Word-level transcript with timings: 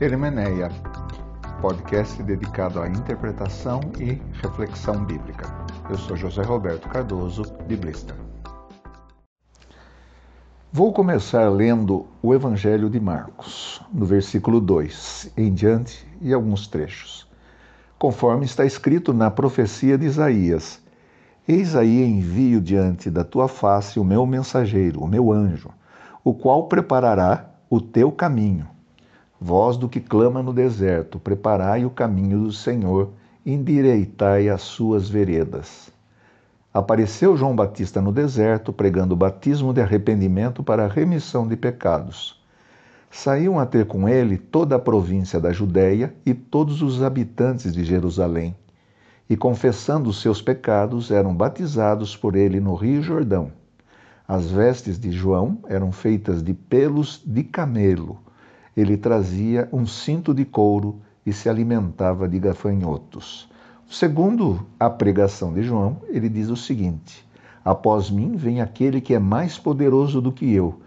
Hermeneia, 0.00 0.72
podcast 1.60 2.20
dedicado 2.24 2.80
à 2.80 2.88
interpretação 2.88 3.80
e 4.00 4.20
reflexão 4.42 5.04
bíblica. 5.04 5.46
Eu 5.88 5.96
sou 5.96 6.16
José 6.16 6.42
Roberto 6.42 6.88
Cardoso, 6.88 7.44
biblista. 7.68 8.12
Vou 10.72 10.92
começar 10.92 11.48
lendo 11.48 12.08
o 12.20 12.34
Evangelho 12.34 12.90
de 12.90 12.98
Marcos, 12.98 13.80
no 13.92 14.04
versículo 14.04 14.60
2 14.60 15.32
em 15.36 15.54
diante 15.54 16.04
e 16.20 16.34
alguns 16.34 16.66
trechos. 16.66 17.28
Conforme 17.96 18.44
está 18.44 18.64
escrito 18.64 19.12
na 19.12 19.30
profecia 19.30 19.96
de 19.96 20.06
Isaías: 20.06 20.82
Eis 21.46 21.76
aí 21.76 22.02
envio 22.02 22.60
diante 22.60 23.08
da 23.08 23.22
tua 23.22 23.46
face 23.46 24.00
o 24.00 24.04
meu 24.04 24.26
mensageiro, 24.26 25.00
o 25.00 25.06
meu 25.06 25.30
anjo, 25.30 25.70
o 26.24 26.34
qual 26.34 26.66
preparará 26.66 27.48
o 27.70 27.80
teu 27.80 28.10
caminho. 28.10 28.73
Voz 29.46 29.76
do 29.76 29.90
que 29.90 30.00
clama 30.00 30.42
no 30.42 30.54
deserto, 30.54 31.18
preparai 31.18 31.84
o 31.84 31.90
caminho 31.90 32.44
do 32.44 32.50
Senhor, 32.50 33.10
endireitai 33.44 34.48
as 34.48 34.62
suas 34.62 35.06
veredas. 35.10 35.92
Apareceu 36.72 37.36
João 37.36 37.54
Batista 37.54 38.00
no 38.00 38.10
deserto, 38.10 38.72
pregando 38.72 39.12
o 39.12 39.18
batismo 39.18 39.74
de 39.74 39.82
arrependimento 39.82 40.62
para 40.62 40.86
a 40.86 40.88
remissão 40.88 41.46
de 41.46 41.58
pecados. 41.58 42.42
Saíam 43.10 43.58
a 43.58 43.66
ter 43.66 43.84
com 43.84 44.08
ele 44.08 44.38
toda 44.38 44.76
a 44.76 44.78
província 44.78 45.38
da 45.38 45.52
Judéia 45.52 46.14
e 46.24 46.32
todos 46.32 46.80
os 46.80 47.02
habitantes 47.02 47.74
de 47.74 47.84
Jerusalém, 47.84 48.56
e 49.28 49.36
confessando 49.36 50.08
os 50.08 50.22
seus 50.22 50.40
pecados, 50.40 51.10
eram 51.10 51.34
batizados 51.34 52.16
por 52.16 52.34
ele 52.34 52.60
no 52.60 52.74
Rio 52.74 53.02
Jordão. 53.02 53.52
As 54.26 54.50
vestes 54.50 54.98
de 54.98 55.12
João 55.12 55.58
eram 55.68 55.92
feitas 55.92 56.42
de 56.42 56.54
pelos 56.54 57.22
de 57.26 57.44
camelo 57.44 58.23
ele 58.76 58.96
trazia 58.96 59.68
um 59.72 59.86
cinto 59.86 60.34
de 60.34 60.44
couro 60.44 61.00
e 61.24 61.32
se 61.32 61.48
alimentava 61.48 62.28
de 62.28 62.38
gafanhotos. 62.38 63.48
Segundo 63.88 64.66
a 64.78 64.90
pregação 64.90 65.52
de 65.52 65.62
João, 65.62 65.98
ele 66.08 66.28
diz 66.28 66.48
o 66.48 66.56
seguinte: 66.56 67.26
Após 67.64 68.10
mim 68.10 68.36
vem 68.36 68.60
aquele 68.60 69.00
que 69.00 69.14
é 69.14 69.18
mais 69.18 69.58
poderoso 69.58 70.20
do 70.20 70.32
que 70.32 70.52
eu. 70.52 70.80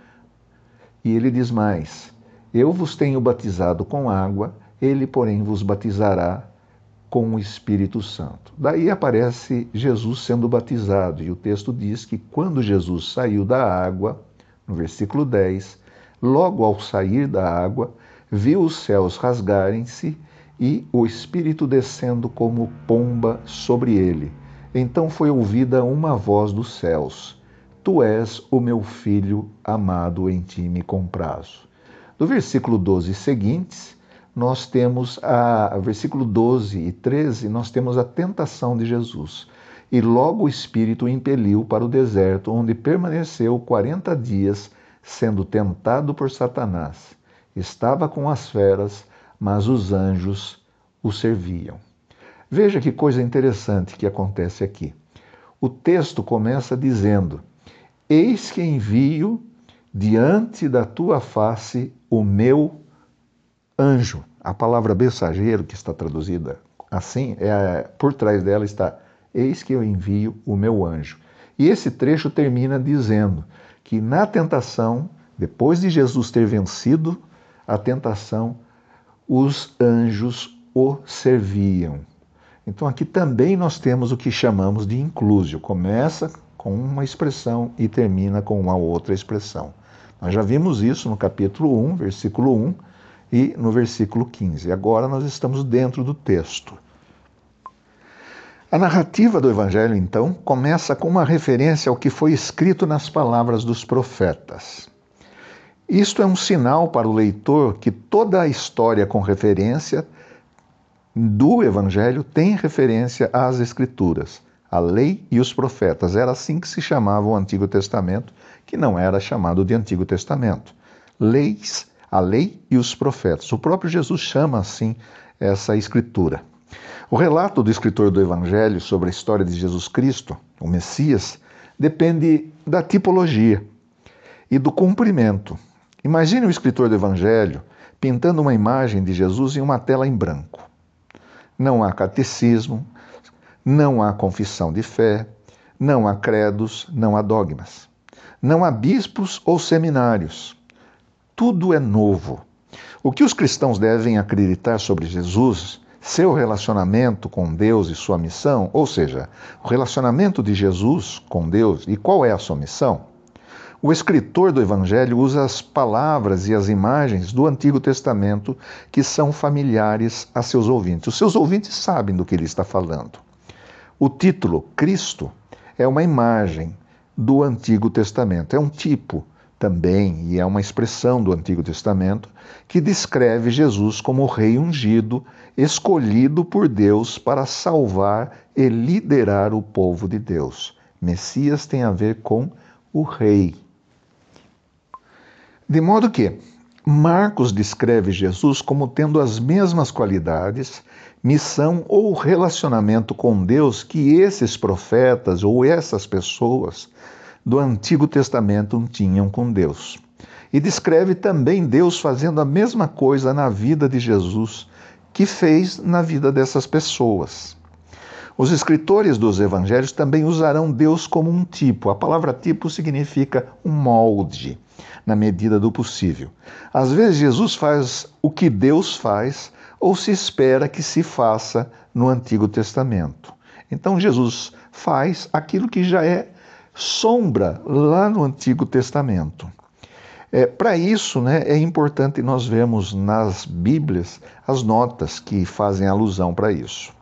E 1.03 1.15
ele 1.15 1.31
diz 1.31 1.49
mais: 1.49 2.13
Eu 2.53 2.73
vos 2.73 2.95
tenho 2.95 3.21
batizado 3.21 3.85
com 3.85 4.09
água, 4.09 4.55
ele, 4.81 5.07
porém, 5.07 5.41
vos 5.43 5.63
batizará 5.63 6.47
com 7.09 7.33
o 7.33 7.39
Espírito 7.39 8.01
Santo. 8.01 8.51
Daí 8.57 8.89
aparece 8.89 9.67
Jesus 9.73 10.19
sendo 10.19 10.47
batizado, 10.47 11.23
e 11.23 11.31
o 11.31 11.35
texto 11.35 11.71
diz 11.71 12.03
que 12.03 12.17
quando 12.17 12.61
Jesus 12.61 13.13
saiu 13.13 13.45
da 13.45 13.63
água, 13.63 14.21
no 14.67 14.75
versículo 14.75 15.23
10, 15.23 15.79
Logo 16.21 16.63
ao 16.63 16.79
sair 16.79 17.27
da 17.27 17.47
água, 17.47 17.93
viu 18.31 18.61
os 18.61 18.77
céus 18.77 19.17
rasgarem-se 19.17 20.17
e 20.59 20.87
o 20.91 21.05
Espírito 21.05 21.67
descendo 21.67 22.27
como 22.27 22.71
pomba 22.87 23.39
sobre 23.45 23.95
ele. 23.95 24.31
Então 24.73 25.09
foi 25.09 25.29
ouvida 25.29 25.83
uma 25.83 26.15
voz 26.15 26.51
dos 26.51 26.73
céus: 26.73 27.41
Tu 27.83 28.01
és 28.01 28.41
o 28.49 28.59
meu 28.59 28.81
filho 28.81 29.49
amado, 29.63 30.29
em 30.29 30.41
ti 30.41 30.61
me 30.61 30.81
comprazo. 30.81 31.67
Do 32.17 32.25
versículo 32.25 32.77
12 32.77 33.13
seguintes, 33.13 33.95
nós 34.35 34.65
temos 34.65 35.19
a 35.23 35.77
versículo 35.79 36.25
12 36.25 36.79
e 36.79 36.91
13, 36.91 37.47
nós 37.47 37.69
temos 37.69 37.97
a 37.97 38.03
tentação 38.03 38.75
de 38.75 38.85
Jesus. 38.85 39.47
E 39.91 40.01
logo 40.01 40.43
o 40.43 40.49
Espírito 40.49 41.05
o 41.05 41.09
impeliu 41.09 41.63
para 41.63 41.85
o 41.85 41.87
deserto, 41.87 42.51
onde 42.51 42.73
permaneceu 42.73 43.57
quarenta 43.59 44.15
dias 44.15 44.69
sendo 45.07 45.45
tentado 45.45 46.13
por 46.13 46.29
Satanás. 46.29 47.15
Estava 47.55 48.09
com 48.09 48.29
as 48.29 48.49
feras, 48.49 49.05
mas 49.39 49.67
os 49.67 49.93
anjos 49.93 50.61
o 51.01 51.11
serviam. 51.11 51.79
Veja 52.51 52.81
que 52.81 52.91
coisa 52.91 53.21
interessante 53.21 53.95
que 53.95 54.05
acontece 54.05 54.63
aqui. 54.63 54.93
O 55.59 55.69
texto 55.69 56.21
começa 56.21 56.75
dizendo: 56.75 57.41
Eis 58.09 58.51
que 58.51 58.61
envio 58.61 59.41
diante 59.93 60.67
da 60.67 60.85
tua 60.85 61.19
face 61.19 61.93
o 62.09 62.23
meu 62.23 62.81
anjo. 63.79 64.23
A 64.41 64.53
palavra 64.53 64.93
mensageiro, 64.93 65.63
que 65.63 65.73
está 65.73 65.93
traduzida 65.93 66.59
assim, 66.91 67.35
é, 67.39 67.89
por 67.97 68.13
trás 68.13 68.43
dela 68.43 68.65
está: 68.65 68.99
Eis 69.33 69.63
que 69.63 69.73
eu 69.73 69.83
envio 69.83 70.37
o 70.45 70.55
meu 70.55 70.85
anjo. 70.85 71.17
E 71.57 71.69
esse 71.69 71.89
trecho 71.89 72.29
termina 72.29 72.79
dizendo: 72.79 73.43
que 73.87 74.01
na 74.01 74.27
tentação, 74.27 75.09
depois 75.37 75.79
de 75.79 75.89
Jesus 75.89 76.29
ter 76.29 76.45
vencido 76.45 77.17
a 77.65 77.77
tentação, 77.77 78.57
os 79.25 79.73
anjos 79.79 80.59
o 80.75 80.97
serviam. 81.05 82.01
Então 82.67 82.85
aqui 82.85 83.05
também 83.05 83.55
nós 83.55 83.79
temos 83.79 84.11
o 84.11 84.17
que 84.17 84.29
chamamos 84.29 84.85
de 84.85 84.99
inclusio. 84.99 85.61
Começa 85.61 86.29
com 86.57 86.75
uma 86.75 87.05
expressão 87.05 87.71
e 87.77 87.87
termina 87.87 88.41
com 88.41 88.59
uma 88.59 88.75
outra 88.75 89.13
expressão. 89.13 89.73
Nós 90.21 90.33
já 90.33 90.41
vimos 90.41 90.81
isso 90.83 91.09
no 91.09 91.15
capítulo 91.15 91.81
1, 91.87 91.95
versículo 91.95 92.57
1 92.57 92.75
e 93.31 93.55
no 93.57 93.71
versículo 93.71 94.25
15. 94.25 94.69
Agora 94.69 95.07
nós 95.07 95.23
estamos 95.23 95.63
dentro 95.63 96.03
do 96.03 96.13
texto. 96.13 96.77
A 98.69 98.77
narrativa 98.77 99.39
do 99.39 99.49
Evangelho, 99.49 99.95
então, 99.95 100.33
começa 100.33 100.93
com 100.93 101.07
uma 101.07 101.23
referência 101.23 101.89
ao 101.89 101.95
que 101.95 102.09
foi 102.09 102.33
escrito 102.33 102.85
nas 102.85 103.09
palavras 103.09 103.63
dos 103.63 103.85
profetas. 103.85 104.89
Isto 105.87 106.21
é 106.21 106.25
um 106.25 106.35
sinal 106.35 106.89
para 106.89 107.07
o 107.07 107.13
leitor 107.13 107.77
que 107.77 107.89
toda 107.89 108.41
a 108.41 108.47
história 108.47 109.05
com 109.05 109.21
referência 109.21 110.05
do 111.15 111.63
Evangelho 111.63 112.25
tem 112.25 112.57
referência 112.57 113.29
às 113.31 113.61
Escrituras, 113.61 114.41
a 114.69 114.79
lei 114.79 115.25
e 115.31 115.39
os 115.39 115.53
profetas. 115.53 116.17
Era 116.17 116.31
assim 116.31 116.59
que 116.59 116.67
se 116.67 116.81
chamava 116.81 117.25
o 117.25 117.37
Antigo 117.37 117.69
Testamento, 117.69 118.33
que 118.65 118.75
não 118.75 118.99
era 118.99 119.17
chamado 119.17 119.63
de 119.63 119.73
Antigo 119.73 120.05
Testamento. 120.05 120.75
Leis, 121.17 121.87
a 122.11 122.19
lei 122.19 122.61
e 122.69 122.75
os 122.75 122.93
profetas. 122.93 123.49
O 123.53 123.57
próprio 123.57 123.89
Jesus 123.89 124.19
chama 124.19 124.59
assim 124.59 124.93
essa 125.39 125.77
escritura. 125.77 126.43
O 127.09 127.15
relato 127.15 127.63
do 127.63 127.71
escritor 127.71 128.11
do 128.11 128.21
Evangelho 128.21 128.81
sobre 128.81 129.07
a 129.07 129.09
história 129.09 129.45
de 129.45 129.53
Jesus 129.53 129.87
Cristo, 129.87 130.35
o 130.59 130.67
Messias, 130.67 131.39
depende 131.79 132.51
da 132.65 132.83
tipologia 132.83 133.63
e 134.51 134.59
do 134.59 134.71
cumprimento. 134.71 135.57
Imagine 136.03 136.45
o 136.45 136.49
escritor 136.49 136.89
do 136.89 136.95
Evangelho 136.95 137.61
pintando 137.99 138.41
uma 138.41 138.53
imagem 138.53 139.03
de 139.03 139.13
Jesus 139.13 139.55
em 139.55 139.61
uma 139.61 139.79
tela 139.79 140.07
em 140.07 140.15
branco. 140.15 140.69
Não 141.57 141.83
há 141.83 141.91
catecismo, 141.91 142.85
não 143.65 144.01
há 144.01 144.13
confissão 144.13 144.71
de 144.71 144.83
fé, 144.83 145.25
não 145.79 146.07
há 146.07 146.15
credos, 146.15 146.87
não 146.91 147.17
há 147.17 147.21
dogmas. 147.21 147.87
Não 148.41 148.63
há 148.63 148.71
bispos 148.71 149.41
ou 149.45 149.57
seminários. 149.57 150.55
Tudo 151.35 151.73
é 151.73 151.79
novo. 151.79 152.41
O 153.01 153.11
que 153.11 153.23
os 153.23 153.33
cristãos 153.33 153.79
devem 153.79 154.17
acreditar 154.17 154.79
sobre 154.79 155.05
Jesus 155.05 155.79
seu 156.07 156.33
relacionamento 156.33 157.27
com 157.27 157.53
Deus 157.53 157.89
e 157.89 157.95
sua 157.95 158.17
missão, 158.17 158.69
ou 158.71 158.87
seja, 158.87 159.27
o 159.61 159.67
relacionamento 159.67 160.41
de 160.41 160.53
Jesus 160.53 161.21
com 161.27 161.49
Deus 161.49 161.83
e 161.85 161.97
qual 161.97 162.23
é 162.23 162.31
a 162.31 162.37
sua 162.37 162.55
missão? 162.55 163.01
O 163.81 163.91
escritor 163.91 164.53
do 164.53 164.61
Evangelho 164.61 165.17
usa 165.17 165.43
as 165.43 165.61
palavras 165.61 166.47
e 166.47 166.55
as 166.55 166.69
imagens 166.69 167.33
do 167.33 167.45
Antigo 167.45 167.77
Testamento 167.81 168.57
que 168.89 169.03
são 169.03 169.33
familiares 169.33 170.29
a 170.33 170.41
seus 170.41 170.69
ouvintes. 170.69 171.07
Os 171.07 171.17
seus 171.17 171.35
ouvintes 171.35 171.75
sabem 171.75 172.15
do 172.15 172.23
que 172.23 172.33
ele 172.33 172.45
está 172.45 172.63
falando. 172.63 173.19
O 173.99 174.07
título 174.07 174.63
Cristo 174.77 175.29
é 175.77 175.85
uma 175.85 176.03
imagem 176.03 176.73
do 177.17 177.43
Antigo 177.43 177.89
Testamento, 177.89 178.55
é 178.55 178.59
um 178.59 178.69
tipo 178.69 179.25
também, 179.59 180.27
e 180.27 180.39
é 180.39 180.45
uma 180.45 180.61
expressão 180.61 181.21
do 181.21 181.33
Antigo 181.33 181.63
Testamento, 181.63 182.29
que 182.67 182.79
descreve 182.79 183.49
Jesus 183.49 183.99
como 184.01 184.23
o 184.23 184.27
rei 184.27 184.57
ungido, 184.57 185.25
escolhido 185.57 186.45
por 186.45 186.67
Deus 186.67 187.17
para 187.17 187.45
salvar 187.45 188.37
e 188.55 188.69
liderar 188.69 189.53
o 189.53 189.61
povo 189.61 190.07
de 190.07 190.19
Deus. 190.19 190.77
Messias 191.01 191.65
tem 191.65 191.83
a 191.83 191.91
ver 191.91 192.21
com 192.21 192.49
o 192.93 193.01
rei. 193.01 193.55
De 195.67 195.81
modo 195.81 196.09
que 196.09 196.39
Marcos 196.85 197.51
descreve 197.51 198.11
Jesus 198.11 198.61
como 198.61 198.87
tendo 198.87 199.19
as 199.19 199.39
mesmas 199.39 199.91
qualidades, 199.91 200.81
missão 201.21 201.83
ou 201.87 202.13
relacionamento 202.13 203.13
com 203.13 203.43
Deus 203.43 203.83
que 203.83 204.21
esses 204.21 204.55
profetas 204.55 205.43
ou 205.43 205.65
essas 205.65 206.07
pessoas 206.07 206.89
do 207.47 207.59
Antigo 207.59 208.09
Testamento 208.09 208.85
tinham 208.91 209.29
com 209.29 209.53
Deus. 209.53 209.97
E 210.51 210.59
descreve 210.59 211.15
também 211.15 211.65
Deus 211.65 211.97
fazendo 211.97 212.41
a 212.41 212.45
mesma 212.45 212.89
coisa 212.89 213.33
na 213.33 213.47
vida 213.47 213.87
de 213.87 214.01
Jesus 214.01 214.67
que 215.13 215.25
fez 215.25 215.77
na 215.77 216.01
vida 216.01 216.29
dessas 216.29 216.67
pessoas. 216.67 217.55
Os 218.37 218.51
escritores 218.51 219.17
dos 219.17 219.39
evangelhos 219.39 219.93
também 219.93 220.25
usarão 220.25 220.69
Deus 220.69 221.07
como 221.07 221.29
um 221.29 221.45
tipo. 221.45 221.89
A 221.89 221.95
palavra 221.95 222.33
tipo 222.33 222.69
significa 222.69 223.47
um 223.63 223.71
molde. 223.71 224.59
na 225.05 225.15
medida 225.15 225.57
do 225.57 225.71
possível. 225.71 226.29
Às 226.73 226.91
vezes, 226.91 227.15
Jesus 227.15 227.55
faz 227.55 228.13
o 228.21 228.29
que 228.29 228.49
Deus 228.49 228.97
faz 228.97 229.53
ou 229.79 229.95
se 229.95 230.11
espera 230.11 230.67
que 230.67 230.83
se 230.83 231.01
faça 231.01 231.71
no 231.93 232.09
Antigo 232.09 232.45
Testamento. 232.45 233.33
Então, 233.71 233.97
Jesus 233.97 234.51
faz 234.69 235.29
aquilo 235.31 235.69
que 235.69 235.85
já 235.85 236.03
é 236.03 236.29
sombra 236.77 237.59
lá 237.65 238.07
no 238.07 238.23
Antigo 238.23 238.63
Testamento. 238.63 239.51
É, 240.31 240.45
Para 240.45 240.77
isso, 240.77 241.19
né, 241.19 241.41
é 241.45 241.57
importante 241.57 242.21
nós 242.21 242.45
vermos 242.45 242.93
nas 242.93 243.45
Bíblias 243.45 244.21
as 244.47 244.61
notas 244.61 245.19
que 245.19 245.43
fazem 245.43 245.87
alusão 245.87 246.35
para 246.35 246.51
isso. 246.51 246.93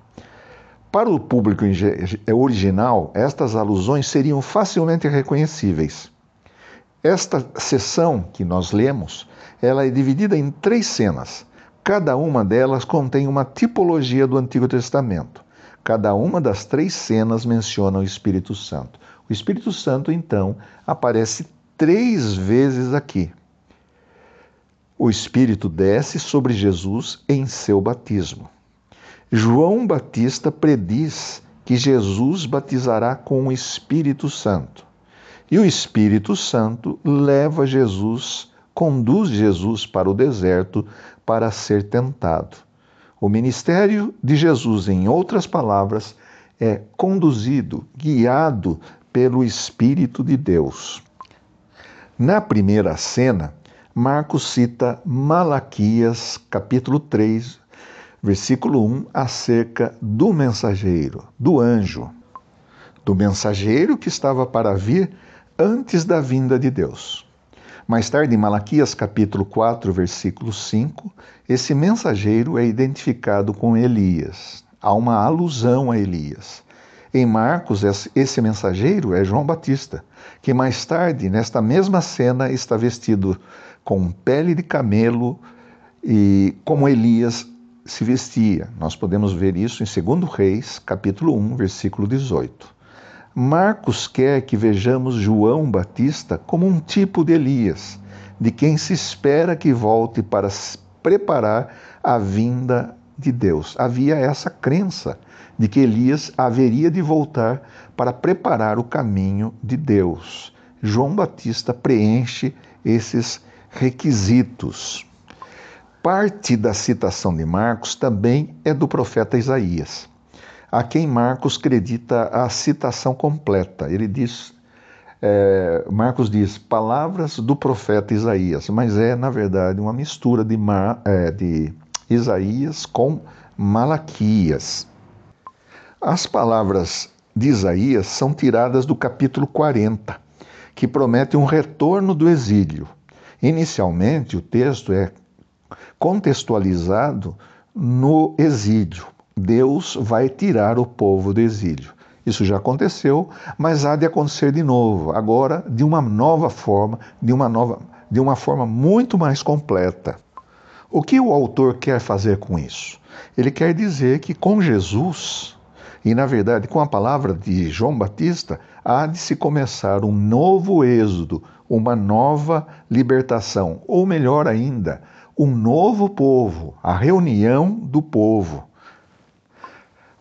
Para 0.92 1.10
o 1.10 1.20
público 1.20 1.66
é, 1.66 2.34
original, 2.34 3.12
estas 3.14 3.54
alusões 3.54 4.08
seriam 4.08 4.42
facilmente 4.42 5.10
reconhecíveis. 5.10 6.10
Esta 7.04 7.46
sessão 7.56 8.24
que 8.32 8.46
nós 8.46 8.72
lemos, 8.72 9.28
ela 9.62 9.86
é 9.86 9.90
dividida 9.90 10.38
em 10.38 10.50
três 10.50 10.88
cenas. 10.88 11.46
Cada 11.84 12.16
uma 12.16 12.46
delas 12.46 12.86
contém 12.86 13.28
uma 13.28 13.44
tipologia 13.44 14.26
do 14.26 14.38
Antigo 14.38 14.70
Testamento. 14.70 15.44
Cada 15.84 16.14
uma 16.14 16.40
das 16.40 16.64
três 16.64 16.94
cenas 16.94 17.46
menciona 17.46 18.00
o 18.00 18.04
Espírito 18.04 18.56
Santo. 18.56 19.05
O 19.30 19.34
Espírito 19.34 19.72
Santo, 19.72 20.12
então, 20.12 20.56
aparece 20.86 21.48
três 21.78 22.34
vezes 22.36 22.94
aqui. 22.94 23.32
O 24.98 25.10
Espírito 25.10 25.68
desce 25.68 26.20
sobre 26.20 26.54
Jesus 26.54 27.24
em 27.28 27.46
seu 27.46 27.82
batismo. 27.82 28.50
João 29.32 29.86
Batista 29.86 30.52
prediz 30.52 31.42
que 31.66 31.76
Jesus 31.76 32.46
batizará 32.46 33.16
com 33.16 33.48
o 33.48 33.52
Espírito 33.52 34.30
Santo. 34.30 34.86
E 35.50 35.58
o 35.58 35.66
Espírito 35.66 36.36
Santo 36.36 37.00
leva 37.04 37.66
Jesus, 37.66 38.50
conduz 38.74 39.30
Jesus 39.30 39.86
para 39.86 40.10
o 40.10 40.14
deserto 40.14 40.86
para 41.26 41.52
ser 41.52 41.84
tentado. 41.84 42.58
O 43.20 43.28
ministério 43.28 44.14
de 44.24 44.36
Jesus, 44.36 44.88
em 44.88 45.08
outras 45.10 45.48
palavras, 45.48 46.16
é 46.60 46.82
conduzido, 46.96 47.86
guiado 47.98 48.80
pelo 49.16 49.46
Espírito 49.46 50.22
de 50.22 50.36
Deus. 50.36 51.02
Na 52.20 52.42
primeira 52.42 52.98
cena, 52.98 53.54
Marcos 53.94 54.52
cita 54.52 55.02
Malaquias, 55.06 56.38
capítulo 56.50 57.00
3, 57.00 57.58
versículo 58.22 58.86
1, 58.86 59.06
acerca 59.14 59.96
do 60.02 60.34
mensageiro, 60.34 61.24
do 61.40 61.62
anjo, 61.62 62.12
do 63.06 63.16
mensageiro 63.16 63.98
que 63.98 64.10
estava 64.10 64.46
para 64.46 64.76
vir 64.76 65.16
antes 65.58 66.04
da 66.04 66.20
vinda 66.20 66.60
de 66.60 66.70
Deus. 66.70 67.26
Mais 67.88 68.10
tarde, 68.10 68.36
em 68.36 68.38
Malaquias 68.38 68.94
capítulo 68.94 69.46
4, 69.46 69.94
versículo 69.94 70.52
5, 70.52 71.10
esse 71.48 71.74
mensageiro 71.74 72.58
é 72.58 72.66
identificado 72.66 73.54
com 73.54 73.78
Elias. 73.78 74.66
Há 74.82 74.94
uma 74.94 75.16
alusão 75.16 75.90
a 75.90 75.98
Elias. 75.98 76.65
Em 77.18 77.26
Marcos, 77.26 77.82
esse 78.14 78.42
mensageiro 78.42 79.16
é 79.16 79.24
João 79.24 79.46
Batista, 79.46 80.04
que 80.42 80.54
mais 80.54 80.84
tarde, 80.84 81.30
nesta 81.30 81.62
mesma 81.62 82.02
cena, 82.02 82.52
está 82.52 82.76
vestido 82.76 83.40
com 83.86 84.12
pele 84.12 84.54
de 84.54 84.62
camelo 84.62 85.40
e 86.04 86.54
como 86.66 86.90
Elias 86.90 87.48
se 87.86 88.04
vestia. 88.04 88.68
Nós 88.78 88.98
podemos 88.98 89.32
ver 89.32 89.56
isso 89.56 89.82
em 89.82 89.86
2 90.04 90.30
Reis, 90.30 90.78
capítulo 90.78 91.34
1, 91.38 91.56
versículo 91.56 92.06
18. 92.06 92.68
Marcos 93.34 94.10
quer 94.10 94.42
que 94.42 94.58
vejamos 94.58 95.16
João 95.16 95.72
Batista 95.72 96.38
como 96.38 96.68
um 96.68 96.82
tipo 96.82 97.24
de 97.24 97.32
Elias, 97.32 97.98
de 98.38 98.52
quem 98.52 98.76
se 98.76 98.92
espera 98.92 99.56
que 99.56 99.72
volte 99.72 100.22
para 100.22 100.50
preparar 101.02 101.74
a 102.04 102.18
vinda 102.18 102.94
de 103.18 103.32
Deus. 103.32 103.74
Havia 103.80 104.16
essa 104.16 104.50
crença 104.50 105.18
de 105.58 105.68
que 105.68 105.80
Elias 105.80 106.32
haveria 106.38 106.92
de 106.92 107.02
voltar 107.02 107.62
para 107.96 108.12
preparar 108.12 108.78
o 108.78 108.84
caminho 108.84 109.54
de 109.64 109.78
Deus. 109.78 110.54
João 110.82 111.16
Batista 111.16 111.74
preenche 111.74 112.54
esses 112.84 113.42
requisitos. 113.70 115.06
Parte 116.04 116.56
da 116.56 116.74
citação 116.74 117.36
de 117.36 117.46
Marcos 117.46 117.96
também 117.96 118.56
é 118.64 118.74
do 118.74 118.88
profeta 118.88 119.38
Isaías, 119.38 120.08
a 120.72 120.84
quem 120.84 121.08
Marcos 121.08 121.58
acredita 121.58 122.26
a 122.26 122.48
citação 122.48 123.16
completa. 123.16 123.90
Ele 123.90 124.08
diz, 124.08 124.54
é, 125.20 125.84
Marcos 125.90 126.30
diz, 126.30 126.60
palavras 126.60 127.40
do 127.40 127.56
profeta 127.56 128.14
Isaías, 128.14 128.70
mas 128.70 128.96
é, 128.96 129.16
na 129.16 129.32
verdade, 129.32 129.82
uma 129.82 129.94
mistura 129.94 130.46
de, 130.46 130.56
Mar, 130.56 131.02
é, 131.04 131.32
de 131.32 131.74
Isaías 132.08 132.86
com 132.86 133.22
Malaquias. 133.58 134.88
As 136.02 136.28
palavras 136.28 137.10
de 137.36 137.48
Isaías 137.48 138.08
são 138.08 138.34
tiradas 138.34 138.86
do 138.86 138.96
capítulo 138.96 139.48
40, 139.48 140.20
que 140.76 140.88
promete 140.88 141.38
um 141.38 141.46
retorno 141.46 142.14
do 142.14 142.30
exílio. 142.30 142.88
Inicialmente, 143.42 144.36
o 144.36 144.42
texto 144.42 144.92
é 144.92 145.12
contextualizado 145.98 147.36
no 147.74 148.36
exílio. 148.38 149.06
Deus 149.36 149.98
vai 150.00 150.28
tirar 150.28 150.78
o 150.78 150.86
povo 150.86 151.34
do 151.34 151.40
exílio. 151.40 151.94
Isso 152.26 152.44
já 152.44 152.58
aconteceu, 152.58 153.30
mas 153.58 153.86
há 153.86 153.96
de 153.96 154.06
acontecer 154.06 154.52
de 154.52 154.64
novo, 154.64 155.14
agora 155.14 155.64
de 155.68 155.84
uma 155.84 156.02
nova 156.02 156.50
forma, 156.50 157.00
de 157.22 157.32
uma 157.32 157.48
nova, 157.48 157.80
de 158.12 158.20
uma 158.20 158.36
forma 158.36 158.66
muito 158.66 159.18
mais 159.18 159.42
completa. 159.42 160.18
O 160.90 161.02
que 161.02 161.20
o 161.20 161.32
autor 161.32 161.78
quer 161.78 162.00
fazer 162.00 162.38
com 162.38 162.60
isso? 162.60 163.00
Ele 163.38 163.50
quer 163.50 163.74
dizer 163.74 164.20
que 164.20 164.34
com 164.34 164.62
Jesus 164.62 165.55
e, 166.06 166.14
na 166.14 166.28
verdade, 166.28 166.68
com 166.68 166.80
a 166.80 166.86
palavra 166.86 167.34
de 167.34 167.68
João 167.72 167.98
Batista, 167.98 168.60
há 168.84 169.08
de 169.08 169.18
se 169.18 169.36
começar 169.36 170.06
um 170.06 170.12
novo 170.12 170.84
êxodo, 170.84 171.42
uma 171.68 171.96
nova 171.96 172.68
libertação, 172.90 173.82
ou 173.88 174.06
melhor 174.06 174.48
ainda, 174.48 175.02
um 175.36 175.48
novo 175.48 176.08
povo, 176.08 176.76
a 176.84 176.96
reunião 176.96 177.72
do 177.72 178.04
povo. 178.04 178.66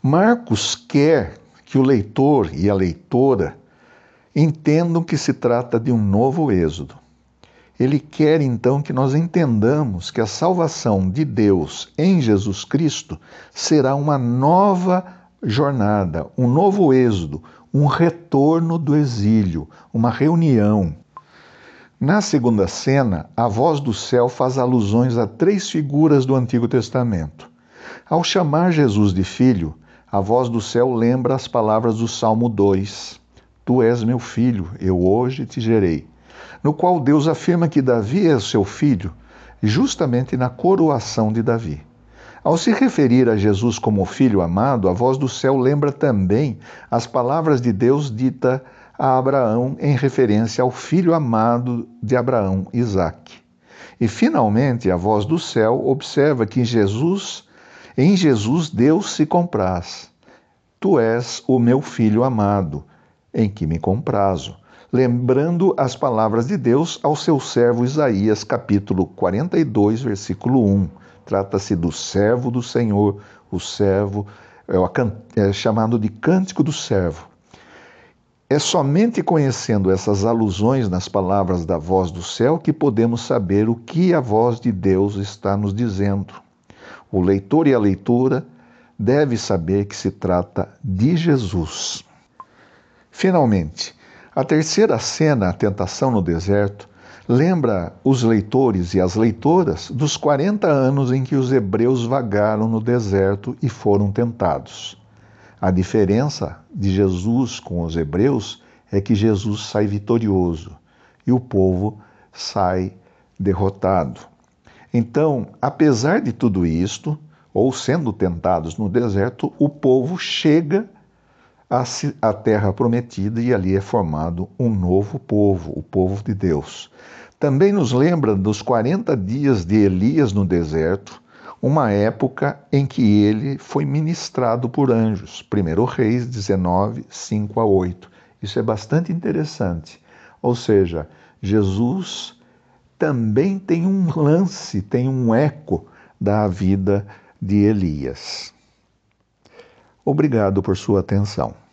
Marcos 0.02 0.74
quer 0.74 1.34
que 1.66 1.76
o 1.76 1.82
leitor 1.82 2.48
e 2.54 2.70
a 2.70 2.74
leitora 2.74 3.54
entendam 4.34 5.02
que 5.02 5.18
se 5.18 5.34
trata 5.34 5.78
de 5.78 5.92
um 5.92 6.02
novo 6.02 6.50
êxodo. 6.50 6.94
Ele 7.78 8.00
quer 8.00 8.40
então 8.40 8.80
que 8.80 8.92
nós 8.92 9.14
entendamos 9.14 10.10
que 10.10 10.20
a 10.20 10.26
salvação 10.26 11.10
de 11.10 11.26
Deus 11.26 11.92
em 11.98 12.22
Jesus 12.22 12.64
Cristo 12.64 13.20
será 13.52 13.94
uma 13.94 14.16
nova 14.16 15.23
jornada, 15.44 16.26
um 16.36 16.48
novo 16.48 16.92
êxodo, 16.92 17.42
um 17.72 17.86
retorno 17.86 18.78
do 18.78 18.96
exílio, 18.96 19.68
uma 19.92 20.10
reunião. 20.10 20.94
Na 22.00 22.20
segunda 22.20 22.66
cena, 22.66 23.28
a 23.36 23.48
voz 23.48 23.80
do 23.80 23.92
céu 23.92 24.28
faz 24.28 24.58
alusões 24.58 25.16
a 25.16 25.26
três 25.26 25.70
figuras 25.70 26.26
do 26.26 26.34
Antigo 26.34 26.68
Testamento. 26.68 27.50
Ao 28.08 28.22
chamar 28.22 28.72
Jesus 28.72 29.12
de 29.12 29.24
filho, 29.24 29.74
a 30.10 30.20
voz 30.20 30.48
do 30.48 30.60
céu 30.60 30.92
lembra 30.92 31.34
as 31.34 31.48
palavras 31.48 31.98
do 31.98 32.08
Salmo 32.08 32.48
2: 32.48 33.20
Tu 33.64 33.82
és 33.82 34.04
meu 34.04 34.18
filho, 34.18 34.68
eu 34.80 35.00
hoje 35.00 35.46
te 35.46 35.60
gerei. 35.60 36.06
No 36.62 36.72
qual 36.72 37.00
Deus 37.00 37.26
afirma 37.26 37.68
que 37.68 37.82
Davi 37.82 38.28
é 38.28 38.38
seu 38.38 38.64
filho, 38.64 39.12
justamente 39.62 40.36
na 40.36 40.48
coroação 40.48 41.32
de 41.32 41.42
Davi. 41.42 41.80
Ao 42.44 42.58
se 42.58 42.70
referir 42.72 43.26
a 43.30 43.38
Jesus 43.38 43.78
como 43.78 44.04
filho 44.04 44.42
amado, 44.42 44.86
a 44.90 44.92
voz 44.92 45.16
do 45.16 45.30
céu 45.30 45.56
lembra 45.56 45.90
também 45.90 46.58
as 46.90 47.06
palavras 47.06 47.58
de 47.58 47.72
Deus 47.72 48.14
dita 48.14 48.62
a 48.98 49.16
Abraão 49.16 49.78
em 49.80 49.96
referência 49.96 50.60
ao 50.60 50.70
filho 50.70 51.14
amado 51.14 51.88
de 52.02 52.14
Abraão, 52.14 52.66
Isaque. 52.70 53.38
E 53.98 54.06
finalmente 54.06 54.90
a 54.90 54.96
voz 54.96 55.24
do 55.24 55.38
céu 55.38 55.88
observa 55.88 56.44
que 56.44 56.60
em 56.60 56.66
Jesus, 56.66 57.44
em 57.96 58.14
Jesus 58.14 58.68
Deus 58.68 59.14
se 59.14 59.24
compraz. 59.24 60.10
Tu 60.78 60.98
és 60.98 61.42
o 61.48 61.58
meu 61.58 61.80
filho 61.80 62.24
amado, 62.24 62.84
em 63.32 63.48
que 63.48 63.66
me 63.66 63.78
comprazo. 63.78 64.54
Lembrando 64.92 65.74
as 65.78 65.96
palavras 65.96 66.46
de 66.46 66.58
Deus 66.58 67.00
ao 67.02 67.16
seu 67.16 67.40
servo 67.40 67.86
Isaías, 67.86 68.44
capítulo 68.44 69.06
42, 69.06 70.02
versículo 70.02 70.62
1 70.62 71.03
Trata-se 71.24 71.74
do 71.74 71.90
servo 71.90 72.50
do 72.50 72.62
Senhor, 72.62 73.20
o 73.50 73.58
servo 73.58 74.26
é, 74.68 75.40
é 75.40 75.52
chamado 75.52 75.98
de 75.98 76.08
cântico 76.08 76.62
do 76.62 76.72
servo. 76.72 77.28
É 78.48 78.58
somente 78.58 79.22
conhecendo 79.22 79.90
essas 79.90 80.24
alusões 80.24 80.88
nas 80.88 81.08
palavras 81.08 81.64
da 81.64 81.78
voz 81.78 82.10
do 82.10 82.22
céu 82.22 82.58
que 82.58 82.72
podemos 82.72 83.22
saber 83.22 83.68
o 83.68 83.74
que 83.74 84.12
a 84.12 84.20
voz 84.20 84.60
de 84.60 84.70
Deus 84.70 85.16
está 85.16 85.56
nos 85.56 85.74
dizendo. 85.74 86.34
O 87.10 87.20
leitor 87.20 87.66
e 87.66 87.74
a 87.74 87.78
leitora 87.78 88.46
deve 88.98 89.36
saber 89.36 89.86
que 89.86 89.96
se 89.96 90.10
trata 90.10 90.68
de 90.82 91.16
Jesus. 91.16 92.04
Finalmente, 93.10 93.94
a 94.34 94.44
terceira 94.44 94.98
cena, 94.98 95.48
a 95.48 95.52
tentação 95.52 96.10
no 96.10 96.20
deserto, 96.20 96.88
lembra 97.28 97.94
os 98.04 98.22
leitores 98.22 98.94
e 98.94 99.00
as 99.00 99.14
leitoras 99.14 99.90
dos 99.90 100.16
40 100.16 100.66
anos 100.66 101.10
em 101.10 101.24
que 101.24 101.34
os 101.34 101.52
hebreus 101.52 102.04
vagaram 102.04 102.68
no 102.68 102.80
deserto 102.80 103.56
e 103.62 103.68
foram 103.68 104.12
tentados. 104.12 104.96
A 105.60 105.70
diferença 105.70 106.58
de 106.74 106.92
Jesus 106.92 107.58
com 107.58 107.82
os 107.82 107.96
hebreus 107.96 108.62
é 108.92 109.00
que 109.00 109.14
Jesus 109.14 109.66
sai 109.66 109.86
vitorioso 109.86 110.72
e 111.26 111.32
o 111.32 111.40
povo 111.40 111.98
sai 112.32 112.92
derrotado. 113.40 114.20
Então, 114.92 115.48
apesar 115.60 116.20
de 116.20 116.32
tudo 116.32 116.66
isto, 116.66 117.18
ou 117.52 117.72
sendo 117.72 118.12
tentados 118.12 118.76
no 118.76 118.88
deserto, 118.88 119.52
o 119.58 119.68
povo 119.68 120.18
chega 120.18 120.88
à 121.68 122.32
terra 122.32 122.72
prometida 122.72 123.40
e 123.40 123.52
ali 123.52 123.76
é 123.76 123.80
formado 123.80 124.48
um 124.58 124.68
novo 124.68 125.18
povo, 125.18 125.72
o 125.74 125.82
povo 125.82 126.22
de 126.22 126.34
Deus. 126.34 126.90
Também 127.38 127.72
nos 127.72 127.92
lembra 127.92 128.34
dos 128.34 128.62
40 128.62 129.16
dias 129.16 129.64
de 129.64 129.76
Elias 129.76 130.32
no 130.32 130.44
deserto, 130.44 131.22
uma 131.60 131.90
época 131.90 132.60
em 132.70 132.86
que 132.86 133.22
ele 133.22 133.58
foi 133.58 133.84
ministrado 133.84 134.68
por 134.68 134.90
anjos. 134.90 135.44
1 135.52 135.84
Reis 135.84 136.26
19, 136.26 137.04
5 137.08 137.60
a 137.60 137.64
8. 137.64 138.10
Isso 138.42 138.58
é 138.58 138.62
bastante 138.62 139.10
interessante. 139.10 140.00
Ou 140.40 140.54
seja, 140.54 141.08
Jesus 141.42 142.38
também 142.98 143.58
tem 143.58 143.86
um 143.86 144.08
lance, 144.14 144.80
tem 144.80 145.08
um 145.08 145.34
eco 145.34 145.86
da 146.20 146.46
vida 146.46 147.06
de 147.40 147.56
Elias. 147.56 148.53
Obrigado 150.04 150.62
por 150.62 150.76
sua 150.76 151.00
atenção. 151.00 151.63